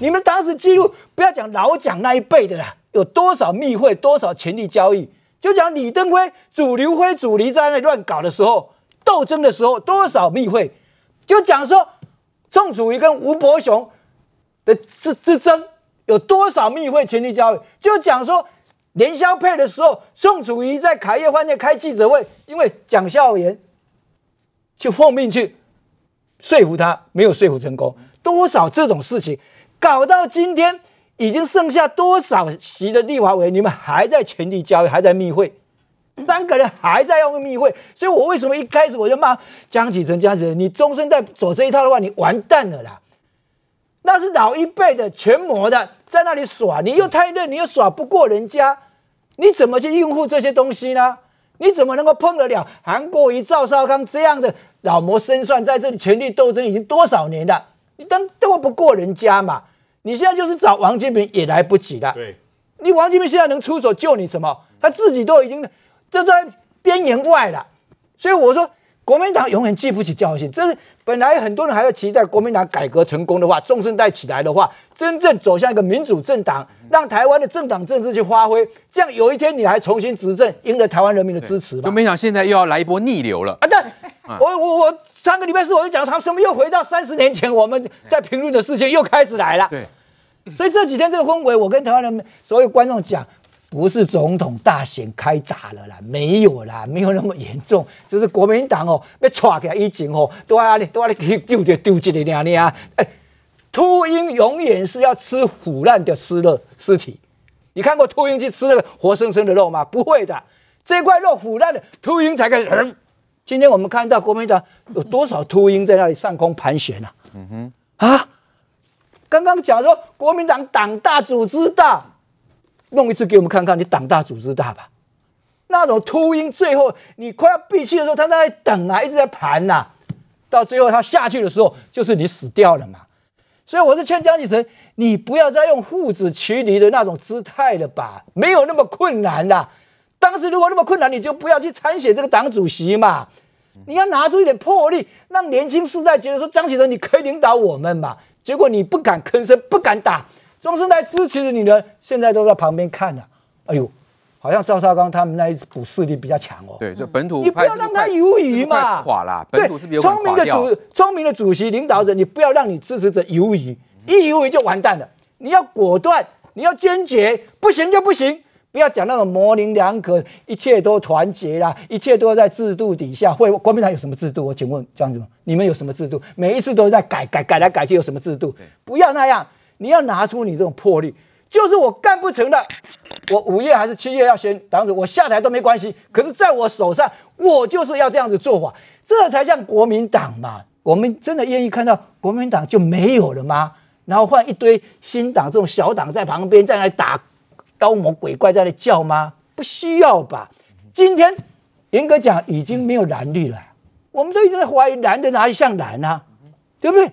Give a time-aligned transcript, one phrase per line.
[0.00, 5.08] 你们当时记录，不要讲老蒋那一辈的啦，有多少密会，多少权力交易，
[5.40, 8.74] 就讲李登辉、主刘辉、主黎在那乱搞的时候，
[9.04, 10.72] 斗争的时候，多少密会，
[11.26, 11.88] 就讲说
[12.50, 13.90] 宋楚瑜跟吴伯雄
[14.64, 15.64] 的之之争，
[16.06, 18.46] 有多少密会、权力交易，就讲说
[18.92, 23.58] 连萧配的时候，宋楚瑜在凯悦饭店开记者会，因为蒋孝严
[24.76, 25.56] 去奉命去
[26.38, 27.96] 说服他，没有说服成功。
[28.22, 29.38] 多少这种事情，
[29.80, 30.80] 搞到今天
[31.16, 35.52] 已经剩下多少席的立法委，你们还在权力交易，还在密会，
[36.26, 39.36] 三个人还在用密会，所以我为什么一开始我就骂
[39.68, 43.00] 江启臣、江启臣，你终身在走这一套的话，你完蛋了啦！
[44.02, 48.78] 那是老一辈的权谋的，在那里耍，你又太嫩，你又耍不过人家，
[49.36, 51.18] 你怎么去应付这些东西呢？
[51.58, 57.66] 你怎么能够碰得了韩国瑜、赵少康这样的老谋深算，在这里权力斗争已经多少年了？
[57.98, 59.62] 你当斗不过人家嘛？
[60.02, 62.12] 你现在就是找王金平也来不及了。
[62.14, 62.36] 对，
[62.78, 64.56] 你王金平现在能出手救你什么？
[64.80, 65.68] 他自己都已经
[66.08, 66.46] 这在
[66.80, 67.66] 边缘外了。
[68.16, 68.70] 所以我说，
[69.04, 70.48] 国民党永远记不起教训。
[70.52, 81.86] 这是本来很多人还在期待国民党改革成功的话，中生代起来的话，真正走向一个民主政党，让台湾的政党政治去发挥，这样有一天你还重新执政，赢得台湾人民的支持吧。
[81.86, 83.66] 就没想现在又要来一波逆流了啊！
[83.68, 83.92] 但
[84.40, 84.98] 我我我。
[85.18, 89.68] 上个礼拜四我就讲，他什么又回到三十年前我们在评论的事情又开始来了。
[89.68, 89.84] 对，
[90.56, 93.26] 所以这几天这个氛围，我跟台湾人所有观众讲，
[93.68, 102.74] 不是总统大选开打了啦，没有啦，没有那么严重，就是国民党哦被抓起来以前哦都要都要丢丢丢丢弃的那样啊。
[102.94, 103.06] 哎，
[103.72, 107.18] 秃鹰永远是要吃腐烂的尸肉尸体，
[107.74, 109.84] 你看过秃鹰去吃那个活生生的肉吗？
[109.84, 110.42] 不会的，
[110.84, 112.68] 这块肉腐烂的秃鹰才开始。
[112.68, 112.94] 呃
[113.48, 114.62] 今天我们看到国民党
[114.94, 117.10] 有多少秃鹰在那里上空盘旋啊？
[117.34, 117.48] 嗯
[117.96, 118.28] 哼，啊，
[119.26, 122.04] 刚刚讲说国民党党大组织大，
[122.90, 124.90] 弄一次给我们看看，你党大组织大吧？
[125.68, 129.94] 那种秃鹰最后你快要闭气的时候，他在那里等啊，一直在盘呐、啊，
[130.50, 132.98] 到最后他下去的时候，就是你死掉了嘛。
[133.64, 139.66] 所以我是劝江启臣，你不要再用父子骑驴的那种姿态了吧，没有那么困难的。
[140.20, 143.28] 当时如果那么困难，你就不要去参选这个党主席嘛。
[143.86, 148.16] 你要拿出一点魄力，让年轻世代觉得说张启臣你可以领导我们嘛。
[148.42, 150.24] 结果你不敢吭声，不敢打，
[150.60, 153.22] 中生代支持的你呢，现在都在旁边看了。
[153.66, 153.90] 哎呦，
[154.38, 156.76] 好像赵少康他们那一股势力比较强哦。
[156.80, 159.02] 对，就本土你不要让他犹豫嘛。
[159.02, 165.06] 垮了，本土是比聪明的主聪明的主席领导者，你不要让你支持者犹豫，一犹豫就完蛋了。
[165.38, 168.42] 你要果断，你要坚决，不行就不行。
[168.70, 173.32] 不要讲那种模棱两可，一切都团结啦，一切都在制度底下。
[173.32, 174.44] 会国民党有什么制度？
[174.44, 175.26] 我请问这样子吗？
[175.44, 176.20] 你们有什么制度？
[176.36, 178.54] 每一次都在改改改来改去，有什么制度？
[178.84, 179.46] 不要那样，
[179.78, 181.14] 你要拿出你这种魄力。
[181.48, 182.62] 就是我干不成了，
[183.32, 185.94] 我五月还是七月要选党主，我下台都没关系。
[186.12, 188.74] 可是在我手上，我就是要这样子做法，
[189.06, 190.60] 这才像国民党嘛。
[190.82, 193.72] 我们真的愿意看到国民党就没有了吗？
[194.04, 197.18] 然后换一堆新党这种小党在旁边在那里打。
[197.80, 199.34] 妖魔鬼怪在那叫吗？
[199.54, 200.50] 不需要吧。
[200.92, 201.36] 今天
[201.90, 203.58] 严格讲已经没有蓝绿了，
[204.10, 206.22] 我们都一直在怀疑蓝的哪里像蓝啊？
[206.80, 207.10] 对不对？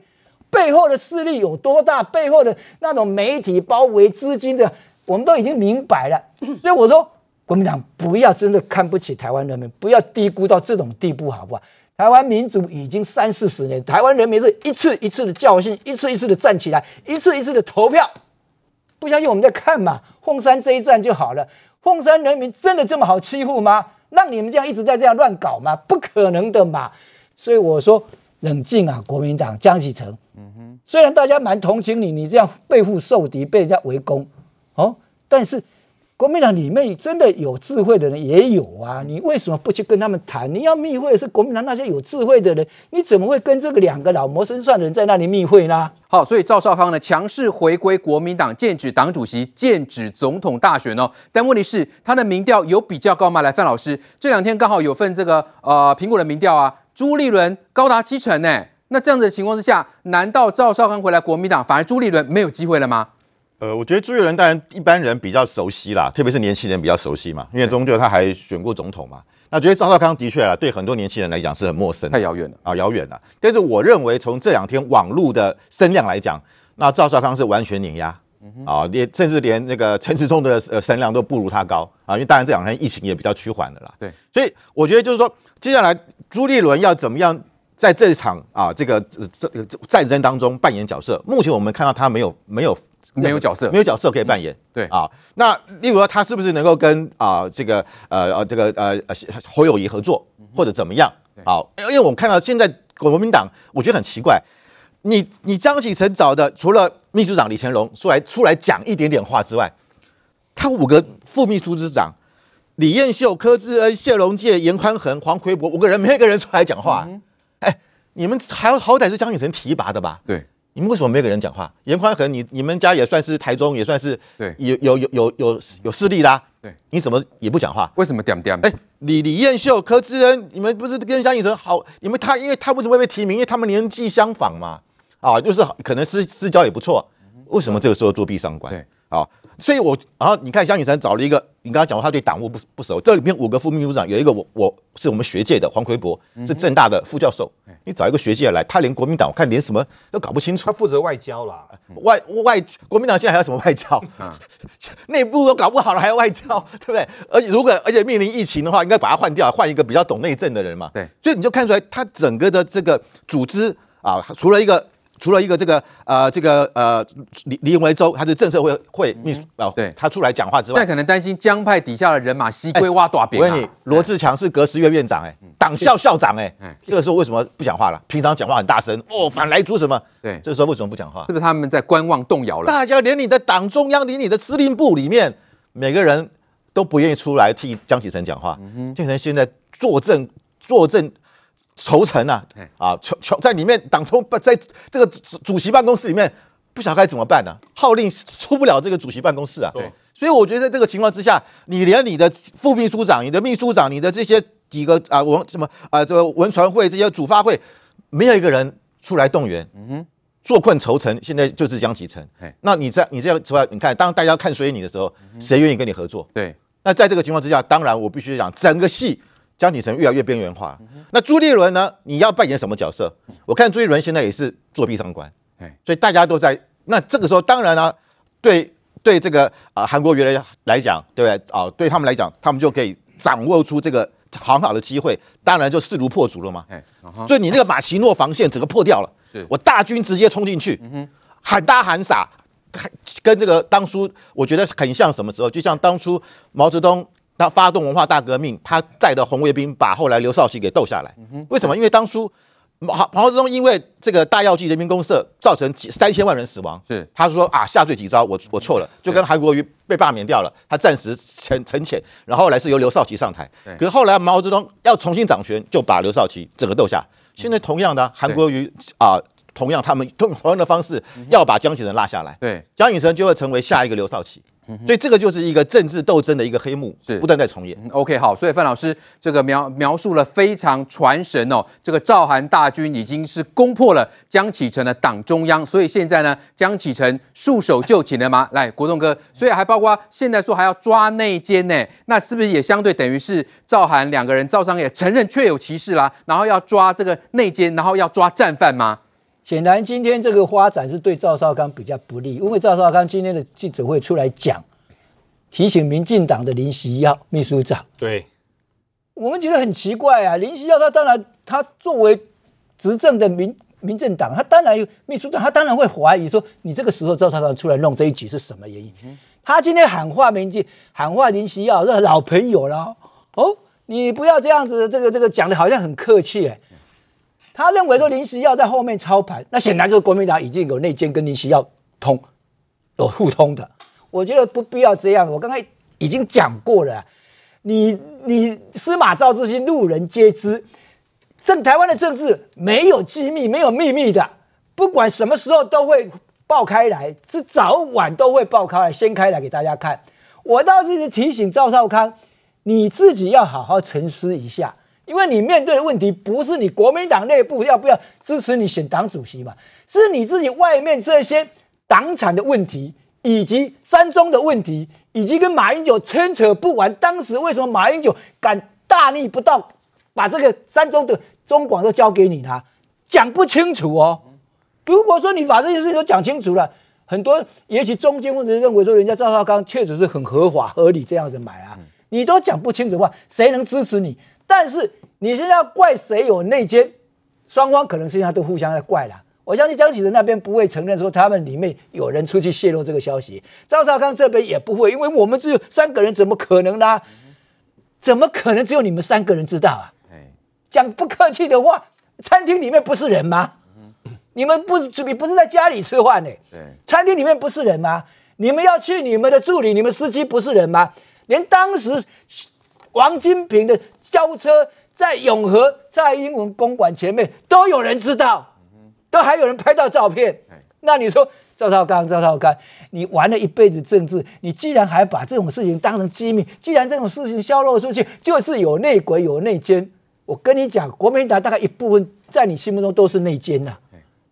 [0.50, 2.02] 背后的势力有多大？
[2.02, 4.72] 背后的那种媒体包围资金的，
[5.06, 6.22] 我们都已经明白了。
[6.62, 7.09] 所以我说，
[7.46, 11.62] 国民党不要真的看不起台湾人民，不要低估到这种地步，好不好？
[11.97, 18.09] 台湾民主已经三四十年，台湾人民是一次一次的教训，一次一次的站起来，一次一次的投票。
[19.06, 20.02] 不相信我们再看嘛？
[20.22, 21.48] 凤山这一战就好了。
[21.82, 23.86] 凤山人民真的这么好欺负吗？
[24.10, 25.76] 让你们这样一直在这样乱搞吗？
[25.88, 26.92] 不可能的嘛！
[27.38, 28.04] 所以我说
[28.40, 30.08] 冷静啊，国民党江启臣。
[30.36, 34.26] 嗯哼，虽然大家蛮同情你，你这样背负受敌，被人家围攻，
[34.74, 34.96] 哦，
[35.28, 35.62] 但是。
[36.18, 40.52] 国民党里面真的有智慧的人也有啊，你为什么不去跟他们谈？
[40.53, 45.92] 你要密会是国民党那些有智慧的人，你怎么会跟这个两个老谋深算的人在那里密会呢？
[46.08, 51.12] 好，所以赵少康呢强势回归国民党，剑指党主席，剑指总统大选哦。
[51.34, 53.41] 但问题是他的民调有比较高吗？
[53.41, 58.64] 来，范老师，这两天刚好有份这个呃苹果的民调啊，朱立伦高达七成呢。
[58.88, 63.09] 那这样子的情况之下，难道赵少康回来国民党，反而朱立伦没有机会了吗？
[63.59, 69.22] 呃，我觉得朱立伦当然一般人比较熟悉啦，特别是年轻人比较熟悉嘛，因为终究他还选过总统嘛。
[69.49, 73.22] 那觉得赵少康的确啊，对很多年轻人来讲是很陌生，太遥远了啊，遥远了。
[73.40, 76.41] 但是我认为从这两天网络的声量来讲，
[76.75, 78.07] 那赵少康是完全碾压
[78.66, 82.16] 啊，连甚至连那个陈时中的呃声量都不如他高啊。
[82.16, 83.93] 因为当然这两天疫情也比较趋缓了啦。
[83.97, 85.97] 对，所以我觉得就是说，接下来
[86.29, 87.40] 朱立伦要怎么样
[87.78, 91.23] 在这一场啊这个这这战争当中扮演角色。
[91.25, 92.78] 目前我们看到他没有没有
[93.13, 94.53] 没有角色，没有角色可以扮演。
[94.53, 98.99] 嗯、对啊，那例如说他是不是能够跟啊这个呃呃这个呃
[99.46, 100.25] 侯友谊合作
[100.55, 101.11] 或者怎么样？
[101.43, 102.67] 啊，因为我们看到现在
[102.97, 104.41] 国民党，我觉得很奇怪，
[105.03, 109.72] 你你江启臣找的除了秘书长李乾龙出来出来讲一点点话之外，
[110.53, 112.13] 他五个副秘书长。
[112.78, 117.07] 李彦秀、柯志恩、谢龙介、严宽恒、黄奎博五个人，没有一个人出来讲话。
[117.59, 117.79] 哎、欸，
[118.16, 120.19] 你们还好歹是江启臣提拔的吧？
[120.28, 120.46] 对，
[120.78, 121.74] 你们为什么没有个人讲话？
[121.86, 126.42] 严宽恒，你你们家也算是台中，也算是对，有有有有有有势力啦。
[126.62, 127.90] 对，你怎么也不讲话？
[127.96, 128.60] 为什么点点？
[128.62, 128.70] 哎，
[129.00, 131.80] 李李彦秀、柯志恩，你们不是跟江启臣好？
[132.02, 133.36] 你们他因为他为什么会被提名？
[133.36, 134.82] 因为他们年纪相仿嘛。
[135.22, 137.10] 啊，就是可能私私交也不错。
[137.46, 138.74] 为什么这个时候作壁上观？
[138.74, 139.26] 对，啊，
[139.58, 141.42] 所以我然后你看江启臣找了一个。
[141.66, 143.02] 你刚刚讲过，他对党务不不熟。
[143.02, 147.52] 这里面五个副秘书长有一个我我是我们学界的黄奎博，是政大的副教授。
[147.85, 150.67] 你找一个学界来，他连国民党我看连什么都搞不清楚。
[150.67, 151.67] 他负责外交啦，
[152.03, 154.00] 外外国民党现在还有什么外交？
[155.08, 157.08] 内部都搞不好了，还要外交，对不对？
[157.32, 160.91] 而且如果而且面临疫情的话，应该把他换掉，换一个比较懂内政的人嘛。
[160.94, 164.85] 对，所以你就看出来，他整个的这个组织啊，除了一个。
[165.20, 167.06] 除了一个这个呃这个呃
[167.46, 173.40] 李李维洲，他是政策会会秘书啊，对，他出来讲话之外，现在可能担心江派底下的人马西归挖大饼。
[173.40, 176.53] 我问你，罗志强是革实院院长哎，党校校长哎，
[176.85, 178.02] 这个时候为什么不讲话了？
[178.08, 180.02] 平常讲话很大声哦，反来猪什么？
[180.22, 181.23] 对，这个时候为什么不讲话？
[181.26, 182.67] 是不是他们在观望动摇了？
[182.67, 185.34] 大家连你的党中央，连你的司令部里面，
[185.72, 186.29] 每个人
[186.73, 188.59] 都不愿意出来替江启臣讲话。
[188.94, 190.29] 江启臣现在坐镇
[190.59, 191.12] 坐镇。
[191.76, 192.44] 筹诚啊，
[192.78, 194.58] 啊，求求在里面党中不在
[194.90, 196.32] 这个主主席办公室里面，
[196.74, 197.60] 不晓得该怎么办呢、啊？
[197.74, 207.60] 号令出不了这个主席办公室啊，对，所以我觉得在这个情况之下，你连你的副秘书长、你的秘书长、你的这些几个啊文什么啊这个文传会这些主发会，
[208.10, 210.06] 没有一个人出来动员，嗯哼，
[210.44, 212.26] 坐困愁城，现在就是江启臣，
[212.62, 216.26] 那你在你这样出来，你看当大家看衰你的时候，谁愿意跟你合作？
[216.34, 219.22] 对，那在这个情况之下，当然我必须讲整个戏。
[219.57, 220.78] 江启臣越来越边缘化，
[221.11, 221.90] 那朱立伦呢？
[222.03, 223.09] 你要扮演什么角色？
[223.46, 225.31] 我看朱立伦现在也是作壁上观，
[225.85, 226.59] 所以大家都在。
[226.85, 227.96] 那这个时候，当然呢、啊，
[228.41, 228.69] 对
[229.02, 231.69] 对这个啊韩国瑜来来讲，对不对啊？
[231.78, 234.07] 对他们来讲，他们就可以掌握出这个
[234.37, 236.66] 很好的机会，当然就势如破竹了嘛。
[237.25, 239.09] 所以你那个马奇诺防线整个破掉了，
[239.47, 240.79] 我大军直接冲进去，
[241.41, 242.29] 喊打喊杀，
[243.23, 245.49] 跟这个当初我觉得很像什么时候？
[245.49, 246.22] 就像当初
[246.52, 247.07] 毛泽东。
[247.37, 251.14] 他发动文化大革命，他带的红卫兵把后来刘少奇给斗下来。
[251.49, 251.76] 为什么？
[251.76, 252.32] 因为当初
[252.79, 263.50] 毛毛泽东因为这个大药剂人民公社造成几三千万人死亡，是他说啊下罪己招，我我错了，就跟韩国瑜被罢免掉了，他暂时沉沉潜，然后后来是由刘少奇上台。
[263.77, 267.05] 可是后来毛泽东要重新掌权，就把刘少奇整个斗下。
[267.34, 269.20] 现在同样的韩国瑜啊，
[269.53, 274.41] 同样他们用同样的方式要把江启臣拉下来，对，江启臣就会成为下一个刘少奇。
[274.86, 277.77] 所以这个就是一个政治斗争的一个黑幕，是不断在重演。
[277.91, 288.50] OK，好，所以范老师这个描描述了非常传神哦，这个赵韩大军已经是攻破了江启臣的党中央，所以现在呢，江启臣束手就擒了吗？
[288.53, 298.98] 来，国栋哥，所以还包括现在说还要抓内奸呢，那是不是也相对等于是赵韩两个人，赵商也承认确有其事啦，然后要抓这个内奸，然后要抓战犯吗？
[299.46, 304.63] 显然，今天这个发展是对赵少康比较不利，因为赵少康今天的记者会出来讲，
[305.51, 307.86] 提醒民进党的林夕耀秘书长。
[308.00, 308.25] 对，
[309.13, 312.19] 我们觉得很奇怪啊，林夕耀他当然他作为
[312.79, 318.91] 执政的民民政党，他当然有秘书长，他当然会怀疑说，你这个时候赵少康出来弄这一局是什么原因？
[319.03, 322.96] 嗯、他今天喊话民进，喊话林夕耀，是老朋友了
[323.36, 323.55] 哦，
[323.86, 326.60] 你不要这样子，这个这个讲的好像很客气哎。
[327.57, 331.65] 他认为说林时耀在后面操盘，那显然就是国民党已经有内奸跟林时耀
[332.01, 332.21] 通
[332.97, 333.71] 有互通的。
[334.12, 335.31] 我觉得不必要这样。
[335.31, 335.65] 我刚才
[335.97, 337.05] 已经讲过了，
[337.62, 340.65] 你你司马昭之心，路人皆知。
[341.45, 344.29] 政台湾的政治没有机密，没有秘密的，
[344.75, 346.12] 不管什么时候都会
[346.45, 350.01] 爆开来，是早晚都会爆开来，掀开来给大家看。
[350.43, 352.13] 我倒是提醒赵少康，
[352.63, 354.75] 你自己要好好沉思一下。
[355.05, 359.53] 因为你面对的问题不是你国民党内部要不要支持你选党主席嘛，
[359.88, 361.47] 是你自己外面这些
[361.88, 366.93] 党产的问题，以及三中的问题，以及跟马英九牵扯不完。
[366.95, 369.69] 当时为什么马英九敢大逆不道，
[370.13, 372.62] 把这个三中的中广都交给你呢？
[373.07, 374.19] 讲不清楚哦。
[374.88, 376.71] 如果说你把这些事情都讲清楚了，
[377.05, 381.77] 很多也许中间或者认为说人家赵少康确实是很合法合理这样子买啊，
[382.09, 384.17] 你都讲不清楚的话，谁能支持你？
[384.47, 386.91] 但是你现在要怪谁有内奸？
[387.47, 389.21] 双方可能现在都互相在怪了。
[389.43, 396.99] 我相信江启臣那边不会承认说他们里面有人出去泄露这个消息，赵少康这边也不会，因为我们只有三个人，怎么可能呢？
[397.99, 399.93] 怎么可能只有你们三个人知道啊？
[400.69, 401.85] 讲不客气的话，
[402.23, 403.53] 餐厅里面不是人吗？
[404.33, 406.29] 你们不是你不是在家里吃饭呢？
[406.85, 408.03] 餐厅里面不是人吗？
[408.37, 410.91] 你们要去你们的助理，你们司机不是人吗？
[411.27, 412.03] 连当时
[412.95, 418.55] 王金平的轿车在永和蔡英文公馆前面都有人知道，
[419.09, 420.39] 都还有人拍到照片。
[420.79, 422.55] 那你说赵少康，赵少康，
[422.91, 429.91] 你玩了一辈子政治，你既然还把这种事情当成机密，既然这种事情销露出去，就是有内鬼有内奸。
[430.25, 433.73] 我跟你讲，国民党大概一部分在你心目中都是内奸呐，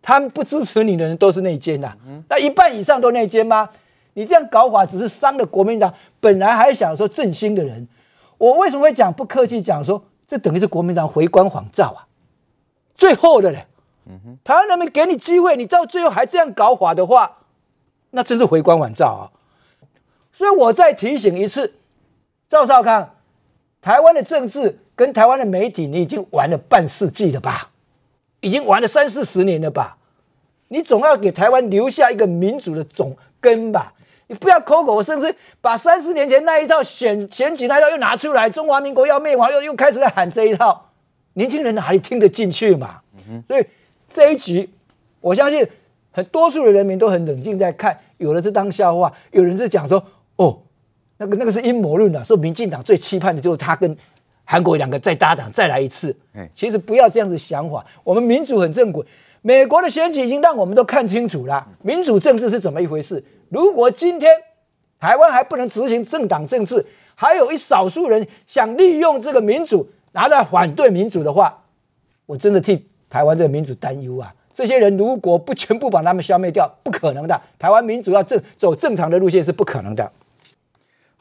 [0.01, 1.93] 他们不支持你的人都是内奸呐。
[2.29, 3.70] 那一半以上都内奸吗？
[4.13, 7.86] 你这样搞法只是伤了国民党本来还想说振兴的人。
[8.38, 12.08] 我为什么会讲不客气讲说，这等于是国民党回光返照啊？
[12.96, 13.66] 最后的嘞，
[14.44, 17.40] 台湾人民给你机会，你到最后还这样搞法的话，
[18.12, 19.24] 那真是回光返照啊！
[20.32, 21.75] 所以我再提醒一次，
[22.48, 23.16] 赵少康，
[23.82, 27.72] 台湾的政治跟台湾的媒体，你已经玩了半世纪了吧？
[28.42, 29.98] 已经玩了三四十年了吧？
[30.68, 33.93] 你总要给台湾留下一个民主的种根吧？
[34.27, 40.89] 你不要口口声声把三十年前那一套选选举那一套又拿出来，中华民国要灭亡，又又开始在喊这一套，
[41.34, 43.01] 年轻人哪里听得进去嘛？
[43.48, 43.65] 所以
[44.12, 44.70] 这一局，
[45.20, 45.68] 我相信
[46.12, 50.03] 很多数的人民都很冷静在看，有的是当笑话，有人是讲说，
[50.38, 50.60] 哦，
[51.18, 53.96] 那个那个是阴谋论啊，说民进党最期盼的就是他跟
[54.46, 56.15] 韩国两个再搭档再来一次。
[56.53, 59.06] 其实不要这样子想法，我们民主很正轨，
[59.42, 63.24] 美国的选举已经让我们都看清楚了，民主政治是怎么一回事。
[63.54, 64.34] 如果今天
[65.00, 66.84] 台湾还不能执行政党政治，
[67.14, 71.66] 还有一少数人想利用这个民主拿来反对民主的话，
[72.26, 74.34] 我真的替台湾这个民主担忧啊！
[74.52, 77.40] 这些人如果不全部把他们消灭掉，不可能的。
[77.60, 80.12] 台湾民主要正走正常的路线是不可能的。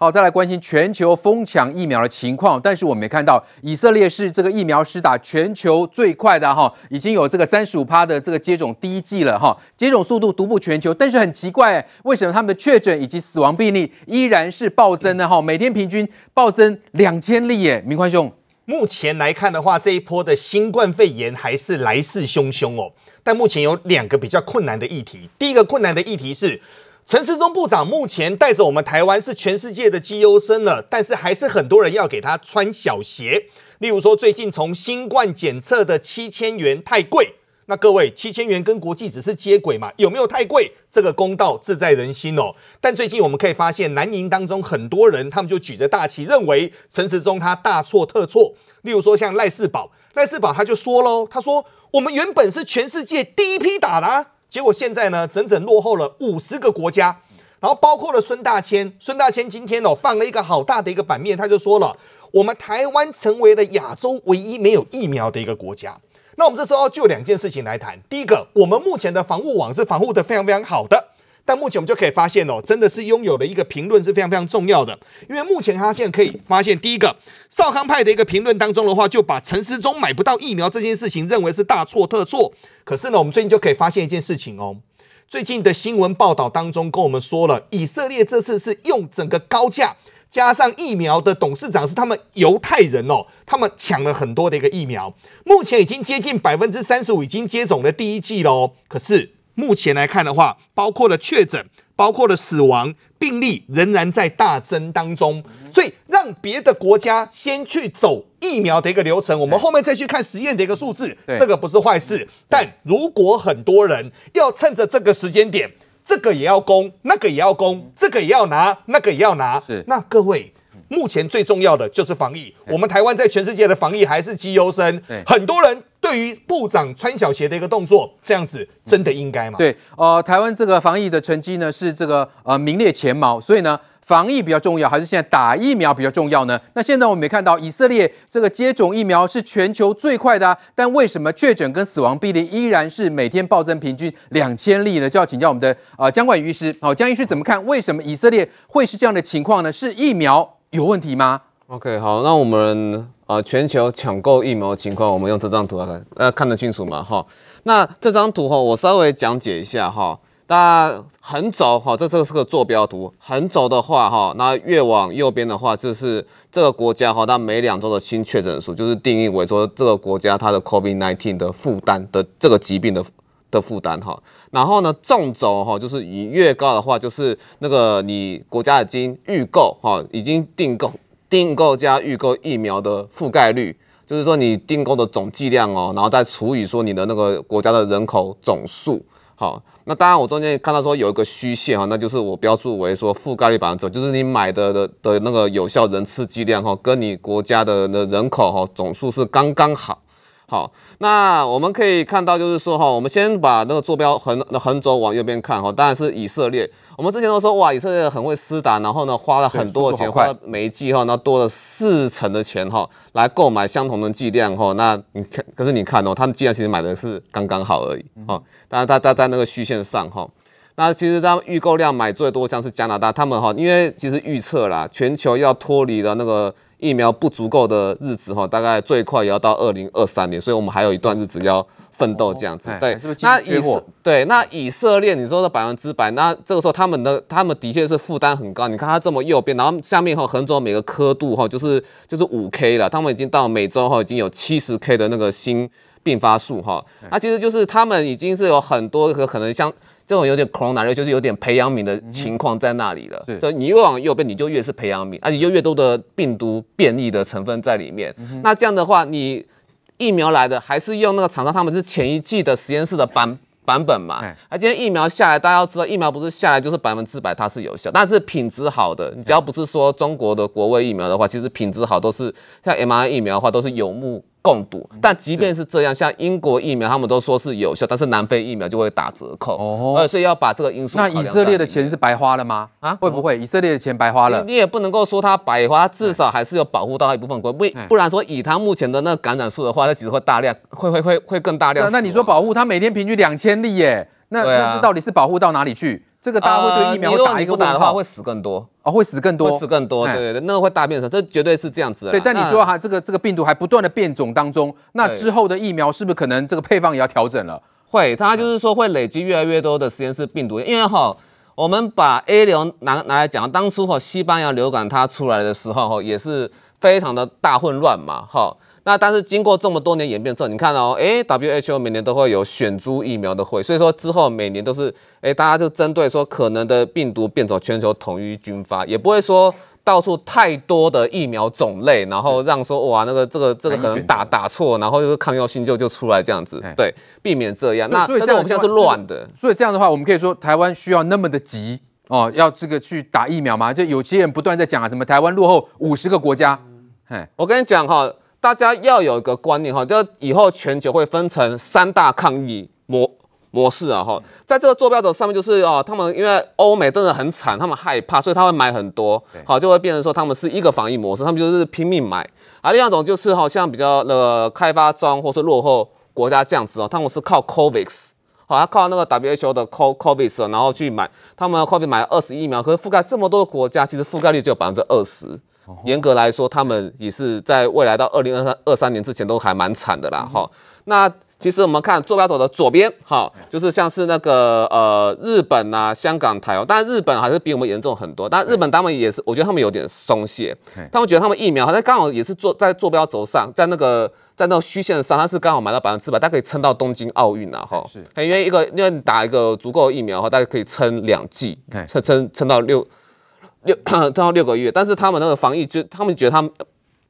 [0.02, 2.60] 好，再来关心全球疯抢疫苗的情况。
[2.60, 10.92] 但是我们看到以色列是这个疫苗施打全球最快的哈，已经有这个三十五趴的这个接种第一剂了哈，接种速度独步全球。
[10.92, 15.28] 但是很奇怪，为什么他们的确诊以及死亡病例依然是暴增呢？
[15.28, 17.80] 哈，每天平均暴增两千例耶。
[17.86, 18.32] 明宽兄，
[18.64, 22.90] 目前来看的话，这一波的新冠肺炎还是来势汹汹哦。
[23.22, 26.60] 但目前有两个比较困难的议题，第一个困难的议题是。
[27.04, 33.48] 陈时中部长目前带着我们台湾是全世界的绩优生了，但是还是很多人要给他穿小鞋。
[33.80, 37.34] 例如说，最近从新冠检测的七千元太贵，
[37.66, 40.72] 那各位七千元跟国际只是接轨嘛，有没有太贵？
[40.90, 42.54] 这个公道自在人心哦。
[42.80, 48.54] 但最近我们可以发现，南营当中很多人他们就举着大旗，认为陈时中他大错特错。
[48.82, 54.26] 例如说像赖世宝，赖世宝他就说喽，他说我们原本是全世界第一批打的啊。
[54.52, 57.18] 结果现在呢，整整落后了五十个国家，
[57.58, 58.92] 然后包括了孙大千。
[59.00, 61.96] 孙大千今天哦放了一个好大的一个版面，他就说了，
[62.34, 65.98] 我们台湾成为了亚洲唯一没有疫苗的一个国家。
[66.36, 67.98] 那我们这时候就两件事情来谈。
[68.10, 71.02] 第一个，我们目前的防护网是防护的非常非常好的。
[71.44, 74.96] 但目前我们就可以发现哦，真的是拥有了一个评论是非常非常重要的，
[75.28, 77.16] 因为目前他现在可以发现，第一个
[77.50, 82.52] 少康派的一个评论当中的话，就把陈时中买不到疫苗这件事情认为是大错特错。
[82.84, 84.76] 可是呢，我们最近就可以发现一件事情哦，
[85.26, 89.96] 最近的新闻报道当中跟我们说了，以色列这次是用整个高价
[90.30, 95.12] 加上疫苗的董事长是他们犹太人哦，他们抢了很多的一个疫苗，
[95.44, 99.32] 目前已经接近百分之三十五已经接种了第一剂喽，可是。
[99.54, 105.42] 目前来看的话，包括了确诊，包括了死亡病例，仍然在大增当中。
[105.70, 112.28] 所以，让别的国家先去走疫苗的一个流程，我们后面再去看实验的一个数字，这个不是坏事。
[112.48, 115.70] 但如果很多人要趁着这个时间点，
[116.04, 120.52] 这个也要攻，那个也要攻，这个也要拿，那个也要拿，那各位。
[120.88, 122.54] 目前最重要的就是防疫。
[122.66, 125.02] 我们台湾在全世界的防疫还是绩优生。
[125.24, 129.56] 很多人对于部长穿小鞋的一个动作，这样子真的应该吗？
[129.56, 136.60] 对，呃，台湾这个防疫的成绩呢是这个呃名列前茅，所以呢防疫比较重要，还是现在打疫苗比较重要呢？
[136.74, 145.08] 那现在我们也看到以色列这个接种疫苗是全球最快的啊，但为什么确诊跟死亡病例依然是每天暴增，平均两千例呢？
[145.08, 146.74] 就要请教我们的呃姜冠宇医师。
[146.80, 147.64] 好，姜医师怎么看？
[147.64, 149.70] 为什么以色列会是这样的情况呢？
[149.70, 150.58] 是疫苗？
[150.70, 157.02] 有问题吗？OK，好，那我们啊、呃，全球抢购疫苗情况，我们用这张图来看，大家看得清楚吗？
[157.02, 157.24] 哈，
[157.62, 160.18] 那这张图哈，我稍微讲解一下哈。
[160.48, 163.10] 那横轴哈，这这个是个坐标图。
[163.18, 173.02] 横轴的话哈，那越往右边的话，就是这个国家哈，它每两周的新确诊数，就是定义为说这个国家它的 COVID-19 的负担的这个疾病的
[173.50, 174.22] 的负担哈。
[174.50, 180.92] 然后呢，纵轴哈，就是以越高的话，就是那个你国家已经预购哈，已经订购
[181.32, 183.74] 订购加预购疫苗的覆盖率，
[184.06, 189.02] 就是说你订购的总剂量哦，然后再除以说你的那个国家的人口总数。
[189.34, 200.01] 好，那当然我中间看到说有一个虚线哈，那就是我标注为说覆盖率百分之，就是你买的的的那个有效人次剂量哈，跟你国家的的人口哈总数是刚刚好。
[200.52, 206.70] 好，那我们可以看到，就是说哈，我们先把那个坐标横横轴往右边看哈，当然是以色列。
[206.98, 214.74] 我们之前都说哇，以色列很会施打，然后呢花了很多的钱，花了每一季哈，那多了四成的钱哈，来购买相同的剂量哈。
[214.74, 218.38] 那你看，可是你看哦，他们剂量其实买的是刚刚好而已哈。
[218.68, 220.28] 当然，他他在那个虚线上哈，
[220.74, 226.54] 那其实他们预购量买最多像是加拿大，他们哈，因为其实预测啦，全球要脱离了那个。
[226.82, 232.68] 疫苗不足够的日子哈，大概最快也要到二零二三年，所以我们还有一段日子要奋斗这样子。
[232.80, 238.66] 对，那以色对那以色列，你说的百分之百，那这个时候他们的他们的确是负担很高。
[238.66, 245.70] 你看它这么右边，然后下面哈横轴每个刻度哈就是就是五 K 了，他们已经到每周哈已经有七十 K 的那个新
[246.02, 249.72] 并发数哈，那其实就是他们已经是有很多个可能像。
[250.04, 253.24] 这种有点 corona 就是有点培养皿的情况在那里了。
[253.40, 258.14] 对，你越往右边，你就越是培养皿，而且就越多的病毒变异的成分在里面。
[258.42, 259.46] 那这样的话，你
[259.98, 264.20] 疫苗来的还是用那个厂商他们是前一季的实验室的版版本嘛？
[264.48, 280.98] 而今天疫苗下来，大家要知道，疫苗不是下来就是百分之百它是有效，但是品质好的，你只要不是说中国的国卫疫苗的话，其实品质好都是像 mRNA 疫苗的话都是有目共睹，但即便是这样，像英国疫苗，他们都说是有效，但是南非疫苗就会打折扣哦，所以要把这个因素。
[280.98, 282.68] 那以色列的钱是白花了吗？
[282.80, 284.42] 啊，会不会以色列的钱白花了？
[284.44, 291.88] 你也不能够说它白花，至少还是有保护到一部分国，不不然说以它目前的那个感染数的话，它其实会大量，会会会会更大量。
[291.92, 294.08] 那你说保护它每天平均两千例耶？
[294.30, 296.04] 那那这到底是保护到哪里去？
[296.22, 297.66] 这个大家会对疫苗打一个问号。
[297.66, 300.06] 打的话会死更多哦，会死更多，会死更多。
[300.06, 302.12] 对对对，那个会大变成，这绝对是这样子的。
[302.12, 307.60] 对，但你说哈，这个这个病毒还不断的变种当中，那之后的疫苗是不是可能这个配方也要调整了？
[307.88, 311.16] 会，它就是说会累积越来越多的实验室病毒，因为哈，
[311.56, 316.48] 我们把 A 流拿拿来讲，当初哈西班牙流感它出来的时候哈，也是
[316.80, 318.56] 非常的大混乱嘛，哈。
[318.84, 336.92] 那但是经过这么多年演变之后，你看哦，诶，WHO 每年都会有选株疫苗的会，所以说之后每年都是，诶，大家就针对说可能的病毒变种，全球统一均发，也不会说到处太多的疫苗种类，然后让说哇那个这个这个可能打打错，然后就是抗药性就就出来这样子，对，
[337.22, 337.88] 避免这样。
[337.88, 343.72] 那所以这种现在是乱的，所以这样的话，我们可以说台湾需要那么的急哦，要这个去打疫苗吗？
[343.72, 346.58] 就有些人不断在讲啊，什么台湾落后五十个国家，
[347.06, 348.12] 嘿，我跟你讲哈。
[348.42, 353.08] 大家要有一个观念哈，就以后全球会分成三大抗疫模
[353.52, 362.28] 模式啊哈，在这个坐标轴上面就是哦，他们因为欧美真的很惨，他们害怕，所以他会买很多，好就会变成说他们是一个防疫模式，他们就是拼命买，
[362.62, 368.08] 而另外一种就是好像比较那个开发中或是落后国家这样子哦，他们是靠 COVAX，
[368.46, 375.38] 好，他靠那个 WHO 的 COVID，然后去买，他们 COVID 买了二十疫苗，可是覆盖这么多的国家，其实覆盖率只有百分之二十。
[375.84, 380.50] 严格来说，他们也是在未来到二零二三二三年之前都还蛮惨的啦，哈、嗯。
[380.84, 388.28] 那其实我们看坐标轴的左边，哈，就是像是那个呃日本啊、香港、台湾，但日本还是比我们严重很多。
[388.28, 390.56] 但日本他们也是，我觉得他们有点松懈，
[390.92, 397.84] 他们觉得他们疫苗好像刚好也是坐在坐标轴上，在那个在那个虚线上，它是刚好买到百分之百，大概可以撑到东京奥运了，哈。
[397.92, 402.86] 是，因为一个因为你打一个足够的疫苗的话，大概可以撑两季，撑撑撑到六。
[403.64, 403.76] 六
[404.12, 406.50] 到六个月，但是他们那个防疫就他们觉得他们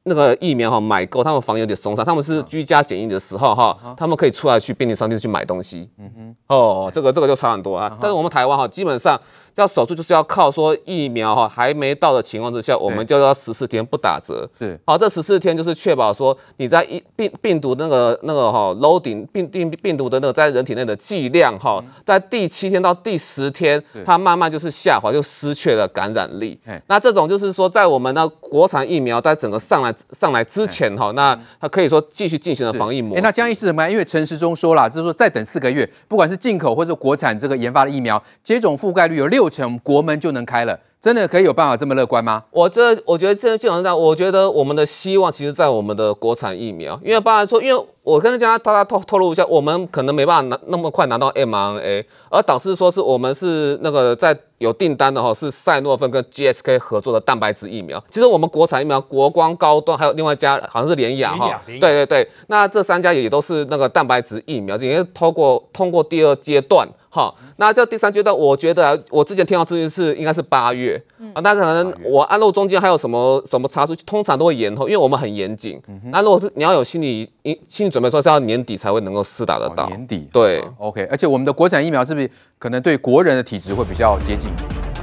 [0.03, 2.05] 那个疫苗哈买够，他们防疫有点松散。
[2.05, 5.89] 他们是居家检疫的时候哈，他们可以出来去便利商店去买东西。
[5.97, 7.97] 嗯哼，哦，这个这个就差很多啊。
[8.01, 9.19] 但是我们台湾哈，基本上。
[9.55, 14.49] 要守住，就是要靠说疫苗哈还没到的情况之下，我们就要十四天不打折。
[14.57, 26.59] 是，好，这十四天就是确保说你在一病病毒那个那个哈 loading 病病病毒的那个在人体内的剂量哈，在第七天到第十天，它慢慢就是下滑，就失去了感染力。
[26.87, 33.21] 那这种就是说，在我们的国产疫苗在整个上来上来之前哈，那它可以说继续进行了防疫模式。
[33.21, 33.91] 那江医师怎么样？
[33.91, 39.42] 因为陈时中说了，就是说再等四个月，不管是进口或者国产这个研发的疫苗，接种覆盖率有六。
[39.43, 42.43] 六成国门就能开了，真的可以有办法这么乐观吗？
[42.49, 58.01] 我这我觉得这基本上，我觉得我们的希望其实在我们的国产疫苗，因为包含说，因为我跟大家大家透透露一下，我们可能没办法拿那么快拿到 mRNA，而导致说是我们是那个在有订单的哈，是赛诺芬跟 GSK 合作的蛋白质疫苗。
[58.09, 66.87] 其实我们国产疫苗，国光高端还有另外一家好像是联亚哈，对对对，那这三家也都是那个蛋白质疫苗，也是通过通过第二阶段。
[67.15, 75.79] 好，那这第三阶段，我觉得我之前听到这件事应该是八月，嗯、啊，那可能我安陆中间还有什么什么查出，通常都会延后，因为我们很严谨。
[75.87, 77.31] 嗯、哼那如果是你要有心理
[77.67, 79.83] 心理准备，说是要年底才会能够试打得到。
[79.83, 81.07] 哦、年底，对、哦、，OK。
[81.11, 84.49] 而且我们的国产疫苗是不是可能对国人的体质会比较接近？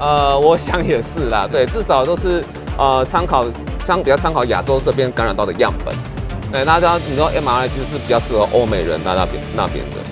[0.00, 2.42] 呃，我想也是啦，对，至少都是
[2.76, 3.46] 呃参考
[3.86, 5.94] 参比较参考亚洲这边感染到的样本。
[6.50, 10.09] 对，那这样你说 mRNA 其实是比较适合欧美人那那边那边的。